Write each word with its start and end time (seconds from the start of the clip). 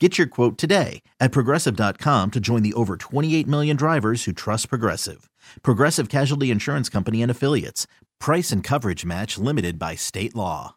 Get 0.00 0.18
your 0.18 0.26
quote 0.26 0.58
today 0.58 1.02
at 1.20 1.30
progressive.com 1.30 2.32
to 2.32 2.40
join 2.40 2.62
the 2.64 2.74
over 2.74 2.96
28 2.96 3.46
million 3.46 3.76
drivers 3.76 4.24
who 4.24 4.32
trust 4.32 4.68
Progressive. 4.68 5.30
Progressive 5.62 6.08
Casualty 6.08 6.50
Insurance 6.50 6.88
Company 6.88 7.22
and 7.22 7.30
Affiliates. 7.30 7.86
Price 8.18 8.50
and 8.50 8.64
coverage 8.64 9.04
match 9.04 9.38
limited 9.38 9.78
by 9.78 9.94
state 9.94 10.34
law. 10.34 10.74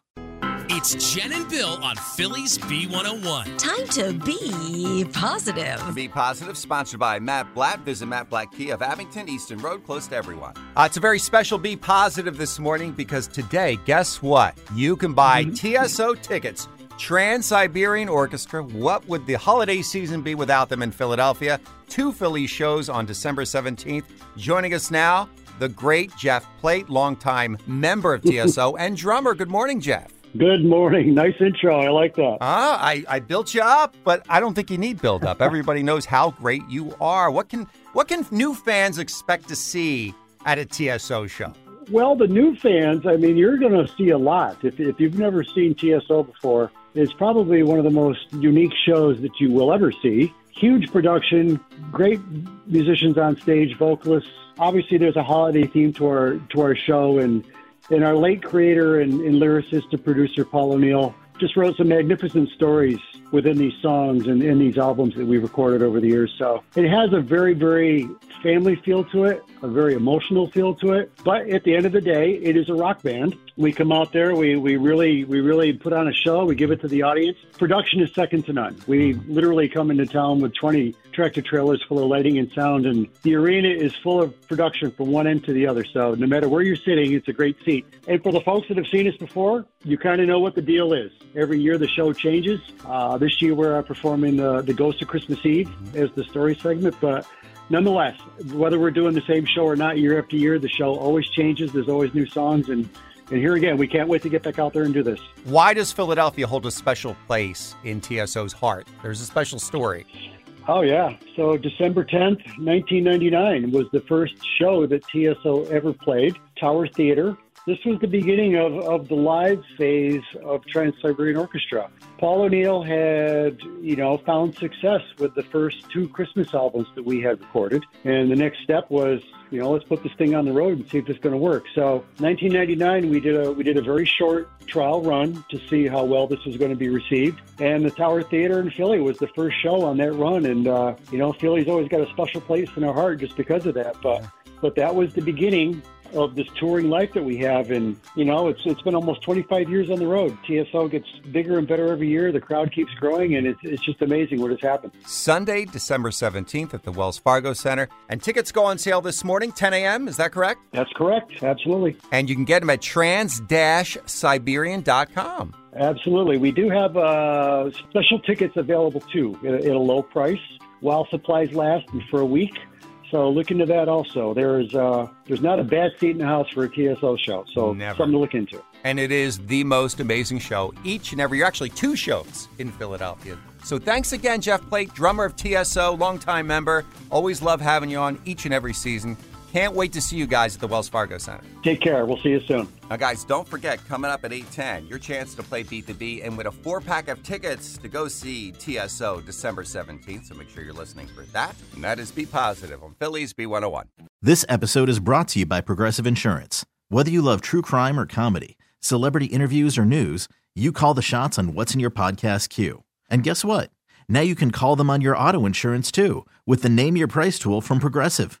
It's 0.70 1.12
Jenn 1.12 1.32
and 1.32 1.48
Bill 1.48 1.82
on 1.82 1.96
Philly's 1.96 2.58
B101. 2.58 3.58
Time 3.58 3.88
to 3.88 4.12
be 4.24 5.04
positive. 5.12 5.82
Bee 5.94 6.08
Positive, 6.08 6.56
sponsored 6.56 7.00
by 7.00 7.18
Matt 7.18 7.52
Blatt. 7.54 7.80
Visit 7.80 8.06
Matt 8.06 8.28
Blatt 8.28 8.52
Kia 8.52 8.74
of 8.74 8.82
Abington, 8.82 9.28
Easton 9.28 9.58
Road, 9.58 9.84
close 9.84 10.06
to 10.08 10.14
everyone. 10.14 10.52
Uh, 10.76 10.82
it's 10.82 10.96
a 10.98 11.00
very 11.00 11.18
special 11.18 11.58
Bee 11.58 11.74
Positive 11.74 12.36
this 12.36 12.58
morning 12.58 12.92
because 12.92 13.26
today, 13.26 13.78
guess 13.86 14.22
what? 14.22 14.58
You 14.74 14.94
can 14.94 15.14
buy 15.14 15.44
TSO 15.44 16.14
tickets 16.14 16.68
Trans 16.98 17.46
Siberian 17.46 18.08
Orchestra. 18.08 18.60
What 18.60 19.06
would 19.08 19.24
the 19.24 19.34
holiday 19.34 19.82
season 19.82 20.20
be 20.20 20.34
without 20.34 20.68
them 20.68 20.82
in 20.82 20.90
Philadelphia? 20.90 21.60
Two 21.88 22.12
Philly 22.12 22.48
shows 22.48 22.88
on 22.88 23.06
December 23.06 23.42
17th. 23.44 24.02
Joining 24.36 24.74
us 24.74 24.90
now, 24.90 25.28
the 25.60 25.68
great 25.68 26.14
Jeff 26.16 26.44
Plate, 26.60 26.90
longtime 26.90 27.56
member 27.68 28.14
of 28.14 28.22
TSO 28.24 28.76
and 28.76 28.96
drummer. 28.96 29.34
Good 29.34 29.48
morning, 29.48 29.80
Jeff. 29.80 30.12
Good 30.36 30.64
morning. 30.64 31.14
Nice 31.14 31.36
intro. 31.40 31.80
I 31.80 31.88
like 31.88 32.16
that. 32.16 32.38
Ah, 32.40 32.84
I, 32.84 33.04
I 33.08 33.20
built 33.20 33.54
you 33.54 33.62
up, 33.62 33.96
but 34.02 34.26
I 34.28 34.40
don't 34.40 34.54
think 34.54 34.68
you 34.68 34.76
need 34.76 35.00
build 35.00 35.24
up. 35.24 35.40
Everybody 35.40 35.84
knows 35.84 36.04
how 36.04 36.32
great 36.32 36.62
you 36.68 36.94
are. 37.00 37.30
What 37.30 37.48
can 37.48 37.66
what 37.92 38.08
can 38.08 38.26
new 38.32 38.54
fans 38.54 38.98
expect 38.98 39.48
to 39.48 39.56
see 39.56 40.12
at 40.44 40.58
a 40.58 40.66
TSO 40.66 41.28
show? 41.28 41.52
Well, 41.90 42.16
the 42.16 42.26
new 42.26 42.54
fans, 42.54 43.06
I 43.06 43.16
mean, 43.16 43.36
you're 43.36 43.56
going 43.56 43.72
to 43.72 43.90
see 43.94 44.10
a 44.10 44.18
lot. 44.18 44.62
If, 44.62 44.78
if 44.78 45.00
you've 45.00 45.18
never 45.18 45.42
seen 45.42 45.74
TSO 45.74 46.24
before, 46.24 46.70
it's 46.94 47.12
probably 47.14 47.62
one 47.62 47.78
of 47.78 47.84
the 47.84 47.90
most 47.90 48.30
unique 48.34 48.74
shows 48.86 49.20
that 49.22 49.40
you 49.40 49.50
will 49.50 49.72
ever 49.72 49.90
see. 49.90 50.32
Huge 50.50 50.92
production, 50.92 51.58
great 51.90 52.20
musicians 52.66 53.16
on 53.16 53.40
stage, 53.40 53.76
vocalists. 53.78 54.30
Obviously, 54.58 54.98
there's 54.98 55.16
a 55.16 55.22
holiday 55.22 55.66
theme 55.66 55.92
to 55.94 56.06
our 56.06 56.34
to 56.50 56.60
our 56.60 56.74
show, 56.74 57.18
and 57.18 57.44
and 57.90 58.04
our 58.04 58.16
late 58.16 58.42
creator 58.42 59.00
and, 59.00 59.20
and 59.20 59.36
lyricist 59.36 59.84
and 59.92 60.04
producer 60.04 60.44
Paul 60.44 60.72
O'Neill 60.72 61.14
just 61.38 61.56
wrote 61.56 61.76
some 61.76 61.88
magnificent 61.88 62.50
stories 62.50 62.98
within 63.30 63.56
these 63.56 63.74
songs 63.82 64.26
and 64.26 64.42
in 64.42 64.58
these 64.58 64.78
albums 64.78 65.14
that 65.16 65.26
we 65.26 65.38
recorded 65.38 65.82
over 65.82 66.00
the 66.00 66.08
years. 66.08 66.34
So 66.38 66.62
it 66.76 66.88
has 66.88 67.12
a 67.12 67.20
very, 67.20 67.54
very 67.54 68.08
family 68.42 68.76
feel 68.76 69.04
to 69.04 69.24
it, 69.24 69.42
a 69.62 69.68
very 69.68 69.94
emotional 69.94 70.50
feel 70.50 70.74
to 70.76 70.92
it. 70.92 71.10
But 71.24 71.48
at 71.48 71.64
the 71.64 71.74
end 71.74 71.86
of 71.86 71.92
the 71.92 72.00
day, 72.00 72.34
it 72.34 72.56
is 72.56 72.68
a 72.68 72.74
rock 72.74 73.02
band. 73.02 73.36
We 73.56 73.72
come 73.72 73.90
out 73.90 74.12
there, 74.12 74.34
we, 74.34 74.56
we 74.56 74.76
really 74.76 75.24
we 75.24 75.40
really 75.40 75.72
put 75.72 75.92
on 75.92 76.06
a 76.06 76.12
show, 76.12 76.44
we 76.44 76.54
give 76.54 76.70
it 76.70 76.80
to 76.82 76.88
the 76.88 77.02
audience. 77.02 77.36
Production 77.58 78.00
is 78.00 78.12
second 78.14 78.46
to 78.46 78.52
none. 78.52 78.76
We 78.86 79.14
literally 79.14 79.68
come 79.68 79.90
into 79.90 80.06
town 80.06 80.40
with 80.40 80.54
20 80.54 80.94
tractor 81.12 81.42
trailers 81.42 81.82
full 81.88 81.98
of 81.98 82.08
lighting 82.08 82.38
and 82.38 82.50
sound, 82.52 82.86
and 82.86 83.08
the 83.22 83.34
arena 83.34 83.68
is 83.68 83.94
full 83.96 84.22
of 84.22 84.40
production 84.46 84.92
from 84.92 85.10
one 85.10 85.26
end 85.26 85.44
to 85.44 85.52
the 85.52 85.66
other. 85.66 85.84
So 85.84 86.14
no 86.14 86.26
matter 86.26 86.48
where 86.48 86.62
you're 86.62 86.76
sitting, 86.76 87.12
it's 87.12 87.26
a 87.26 87.32
great 87.32 87.56
seat. 87.64 87.84
And 88.06 88.22
for 88.22 88.30
the 88.30 88.40
folks 88.40 88.68
that 88.68 88.76
have 88.76 88.86
seen 88.86 89.08
us 89.08 89.16
before, 89.16 89.66
you 89.82 89.98
kind 89.98 90.20
of 90.20 90.28
know 90.28 90.38
what 90.38 90.54
the 90.54 90.62
deal 90.62 90.92
is. 90.92 91.10
Every 91.34 91.60
year 91.60 91.78
the 91.78 91.88
show 91.88 92.12
changes. 92.12 92.60
Uh, 92.84 93.17
this 93.18 93.40
year 93.42 93.54
we're 93.54 93.82
performing 93.82 94.40
uh, 94.40 94.62
the 94.62 94.74
Ghost 94.74 95.02
of 95.02 95.08
Christmas 95.08 95.44
Eve 95.44 95.70
as 95.94 96.10
the 96.12 96.24
story 96.24 96.54
segment, 96.54 96.96
but 97.00 97.26
nonetheless, 97.70 98.18
whether 98.52 98.78
we're 98.78 98.90
doing 98.90 99.14
the 99.14 99.22
same 99.22 99.44
show 99.44 99.62
or 99.62 99.76
not 99.76 99.98
year 99.98 100.18
after 100.18 100.36
year, 100.36 100.58
the 100.58 100.68
show 100.68 100.94
always 100.94 101.28
changes. 101.30 101.72
There's 101.72 101.88
always 101.88 102.14
new 102.14 102.26
songs, 102.26 102.68
and 102.68 102.88
and 103.30 103.38
here 103.38 103.54
again, 103.56 103.76
we 103.76 103.86
can't 103.86 104.08
wait 104.08 104.22
to 104.22 104.30
get 104.30 104.42
back 104.42 104.58
out 104.58 104.72
there 104.72 104.84
and 104.84 104.94
do 104.94 105.02
this. 105.02 105.20
Why 105.44 105.74
does 105.74 105.92
Philadelphia 105.92 106.46
hold 106.46 106.64
a 106.64 106.70
special 106.70 107.14
place 107.26 107.74
in 107.84 108.00
TSO's 108.00 108.54
heart? 108.54 108.88
There's 109.02 109.20
a 109.20 109.26
special 109.26 109.58
story. 109.58 110.06
Oh 110.66 110.82
yeah. 110.82 111.16
So 111.34 111.56
December 111.56 112.04
10th, 112.04 112.44
1999 112.58 113.70
was 113.70 113.86
the 113.92 114.00
first 114.00 114.34
show 114.58 114.86
that 114.86 115.02
TSO 115.08 115.64
ever 115.64 115.92
played. 115.92 116.36
Tower 116.58 116.86
Theater. 116.86 117.36
This 117.68 117.84
was 117.84 118.00
the 118.00 118.06
beginning 118.06 118.56
of, 118.56 118.78
of 118.78 119.08
the 119.08 119.14
live 119.14 119.62
phase 119.76 120.22
of 120.42 120.64
Trans 120.64 120.94
Siberian 121.02 121.36
Orchestra. 121.36 121.90
Paul 122.16 122.40
O'Neill 122.44 122.82
had, 122.82 123.60
you 123.82 123.94
know, 123.94 124.16
found 124.24 124.56
success 124.56 125.02
with 125.18 125.34
the 125.34 125.42
first 125.42 125.84
two 125.90 126.08
Christmas 126.08 126.54
albums 126.54 126.86
that 126.94 127.04
we 127.04 127.20
had 127.20 127.40
recorded. 127.40 127.84
And 128.04 128.30
the 128.30 128.36
next 128.36 128.62
step 128.62 128.90
was, 128.90 129.20
you 129.50 129.60
know, 129.60 129.70
let's 129.70 129.84
put 129.84 130.02
this 130.02 130.14
thing 130.16 130.34
on 130.34 130.46
the 130.46 130.52
road 130.52 130.78
and 130.78 130.88
see 130.88 130.96
if 130.96 131.10
it's 131.10 131.18
going 131.18 131.34
to 131.34 131.38
work. 131.38 131.64
So 131.74 132.06
1999, 132.20 133.10
we 133.10 133.20
did 133.20 133.36
a, 133.36 133.52
we 133.52 133.64
did 133.64 133.76
a 133.76 133.82
very 133.82 134.06
short 134.06 134.48
trial 134.66 135.02
run 135.02 135.44
to 135.50 135.58
see 135.68 135.86
how 135.86 136.04
well 136.04 136.26
this 136.26 136.42
was 136.46 136.56
going 136.56 136.70
to 136.70 136.76
be 136.76 136.88
received. 136.88 137.38
And 137.60 137.84
the 137.84 137.90
Tower 137.90 138.22
Theater 138.22 138.60
in 138.60 138.70
Philly 138.70 139.00
was 139.00 139.18
the 139.18 139.28
first 139.36 139.60
show 139.62 139.82
on 139.82 139.98
that 139.98 140.14
run. 140.14 140.46
And, 140.46 140.66
uh, 140.68 140.94
you 141.12 141.18
know, 141.18 141.34
Philly's 141.34 141.68
always 141.68 141.88
got 141.88 142.00
a 142.00 142.08
special 142.12 142.40
place 142.40 142.70
in 142.76 142.84
our 142.84 142.94
heart 142.94 143.20
just 143.20 143.36
because 143.36 143.66
of 143.66 143.74
that. 143.74 143.96
But, 144.02 144.24
but 144.62 144.74
that 144.76 144.94
was 144.94 145.12
the 145.12 145.20
beginning 145.20 145.82
of 146.14 146.34
this 146.34 146.46
touring 146.58 146.90
life 146.90 147.12
that 147.14 147.24
we 147.24 147.36
have. 147.38 147.70
And, 147.70 147.98
you 148.16 148.24
know, 148.24 148.48
it's, 148.48 148.60
it's 148.64 148.82
been 148.82 148.94
almost 148.94 149.22
25 149.22 149.68
years 149.68 149.90
on 149.90 149.98
the 149.98 150.06
road. 150.06 150.36
TSO 150.46 150.88
gets 150.88 151.06
bigger 151.30 151.58
and 151.58 151.66
better 151.66 151.92
every 151.92 152.08
year. 152.08 152.32
The 152.32 152.40
crowd 152.40 152.72
keeps 152.72 152.92
growing, 152.94 153.36
and 153.36 153.46
it's, 153.46 153.60
it's 153.62 153.84
just 153.84 154.02
amazing 154.02 154.40
what 154.40 154.50
has 154.50 154.60
happened. 154.60 154.92
Sunday, 155.06 155.64
December 155.64 156.10
17th 156.10 156.74
at 156.74 156.82
the 156.82 156.92
Wells 156.92 157.18
Fargo 157.18 157.52
Center. 157.52 157.88
And 158.08 158.22
tickets 158.22 158.52
go 158.52 158.64
on 158.64 158.78
sale 158.78 159.00
this 159.00 159.24
morning, 159.24 159.52
10 159.52 159.74
a.m. 159.74 160.08
Is 160.08 160.16
that 160.16 160.32
correct? 160.32 160.60
That's 160.72 160.92
correct. 160.94 161.42
Absolutely. 161.42 161.96
And 162.12 162.28
you 162.28 162.34
can 162.34 162.44
get 162.44 162.60
them 162.60 162.70
at 162.70 162.82
trans-siberian.com. 162.82 165.54
Absolutely. 165.76 166.38
We 166.38 166.50
do 166.50 166.70
have 166.70 166.96
uh, 166.96 167.70
special 167.70 168.18
tickets 168.20 168.56
available 168.56 169.00
too 169.00 169.38
at 169.44 169.54
a, 169.54 169.58
at 169.58 169.76
a 169.76 169.78
low 169.78 170.02
price 170.02 170.40
while 170.80 171.06
supplies 171.10 171.52
last 171.52 171.88
and 171.92 172.02
for 172.04 172.20
a 172.20 172.26
week. 172.26 172.56
So 173.10 173.30
look 173.30 173.50
into 173.50 173.66
that 173.66 173.88
also. 173.88 174.34
There's 174.34 174.74
uh, 174.74 175.08
there's 175.26 175.40
not 175.40 175.58
a 175.58 175.64
bad 175.64 175.92
seat 175.98 176.10
in 176.10 176.18
the 176.18 176.26
house 176.26 176.48
for 176.50 176.64
a 176.64 176.68
TSO 176.68 177.16
show. 177.16 177.44
So 177.52 177.72
Never. 177.72 177.96
something 177.96 178.12
to 178.12 178.18
look 178.18 178.34
into. 178.34 178.62
And 178.84 179.00
it 179.00 179.10
is 179.10 179.38
the 179.46 179.64
most 179.64 180.00
amazing 180.00 180.38
show 180.38 180.72
each 180.84 181.12
and 181.12 181.20
every 181.20 181.38
year. 181.38 181.46
Actually, 181.46 181.70
two 181.70 181.96
shows 181.96 182.48
in 182.58 182.70
Philadelphia. 182.72 183.38
So 183.64 183.78
thanks 183.78 184.12
again, 184.12 184.40
Jeff 184.40 184.60
Plate, 184.68 184.92
drummer 184.94 185.24
of 185.24 185.36
TSO, 185.36 185.94
longtime 185.94 186.46
member. 186.46 186.84
Always 187.10 187.42
love 187.42 187.60
having 187.60 187.90
you 187.90 187.98
on 187.98 188.20
each 188.24 188.44
and 188.44 188.54
every 188.54 188.72
season. 188.72 189.16
Can't 189.52 189.74
wait 189.74 189.94
to 189.94 190.00
see 190.02 190.16
you 190.16 190.26
guys 190.26 190.54
at 190.56 190.60
the 190.60 190.66
Wells 190.66 190.90
Fargo 190.90 191.16
Center. 191.16 191.42
Take 191.62 191.80
care. 191.80 192.04
We'll 192.04 192.18
see 192.18 192.28
you 192.30 192.40
soon. 192.40 192.68
Now, 192.90 192.96
guys, 192.96 193.24
don't 193.24 193.48
forget, 193.48 193.82
coming 193.88 194.10
up 194.10 194.22
at 194.26 194.32
810, 194.32 194.86
your 194.86 194.98
chance 194.98 195.34
to 195.36 195.42
play 195.42 195.62
Beat 195.62 195.86
the 195.86 195.94
Bee 195.94 196.20
and 196.20 196.36
with 196.36 196.46
a 196.46 196.52
four 196.52 196.82
pack 196.82 197.08
of 197.08 197.22
tickets 197.22 197.78
to 197.78 197.88
go 197.88 198.08
see 198.08 198.52
TSO 198.52 199.22
December 199.22 199.62
17th. 199.62 200.26
So 200.26 200.34
make 200.34 200.50
sure 200.50 200.62
you're 200.62 200.74
listening 200.74 201.06
for 201.06 201.22
that. 201.32 201.56
And 201.74 201.82
that 201.82 201.98
is 201.98 202.12
Bee 202.12 202.26
Positive 202.26 202.82
on 202.82 202.94
Philly's 202.98 203.32
B101. 203.32 203.84
This 204.20 204.44
episode 204.50 204.90
is 204.90 205.00
brought 205.00 205.28
to 205.28 205.38
you 205.38 205.46
by 205.46 205.62
Progressive 205.62 206.06
Insurance. 206.06 206.66
Whether 206.90 207.10
you 207.10 207.22
love 207.22 207.40
true 207.40 207.62
crime 207.62 207.98
or 207.98 208.04
comedy, 208.04 208.58
celebrity 208.80 209.26
interviews 209.26 209.78
or 209.78 209.86
news, 209.86 210.28
you 210.54 210.72
call 210.72 210.92
the 210.92 211.00
shots 211.00 211.38
on 211.38 211.54
what's 211.54 211.72
in 211.72 211.80
your 211.80 211.90
podcast 211.90 212.50
queue. 212.50 212.82
And 213.08 213.22
guess 213.22 213.46
what? 213.46 213.70
Now 214.10 214.20
you 214.20 214.34
can 214.34 214.50
call 214.50 214.76
them 214.76 214.90
on 214.90 215.00
your 215.00 215.16
auto 215.16 215.46
insurance 215.46 215.90
too 215.90 216.26
with 216.46 216.62
the 216.62 216.68
Name 216.68 216.98
Your 216.98 217.08
Price 217.08 217.38
tool 217.38 217.62
from 217.62 217.78
Progressive. 217.78 218.40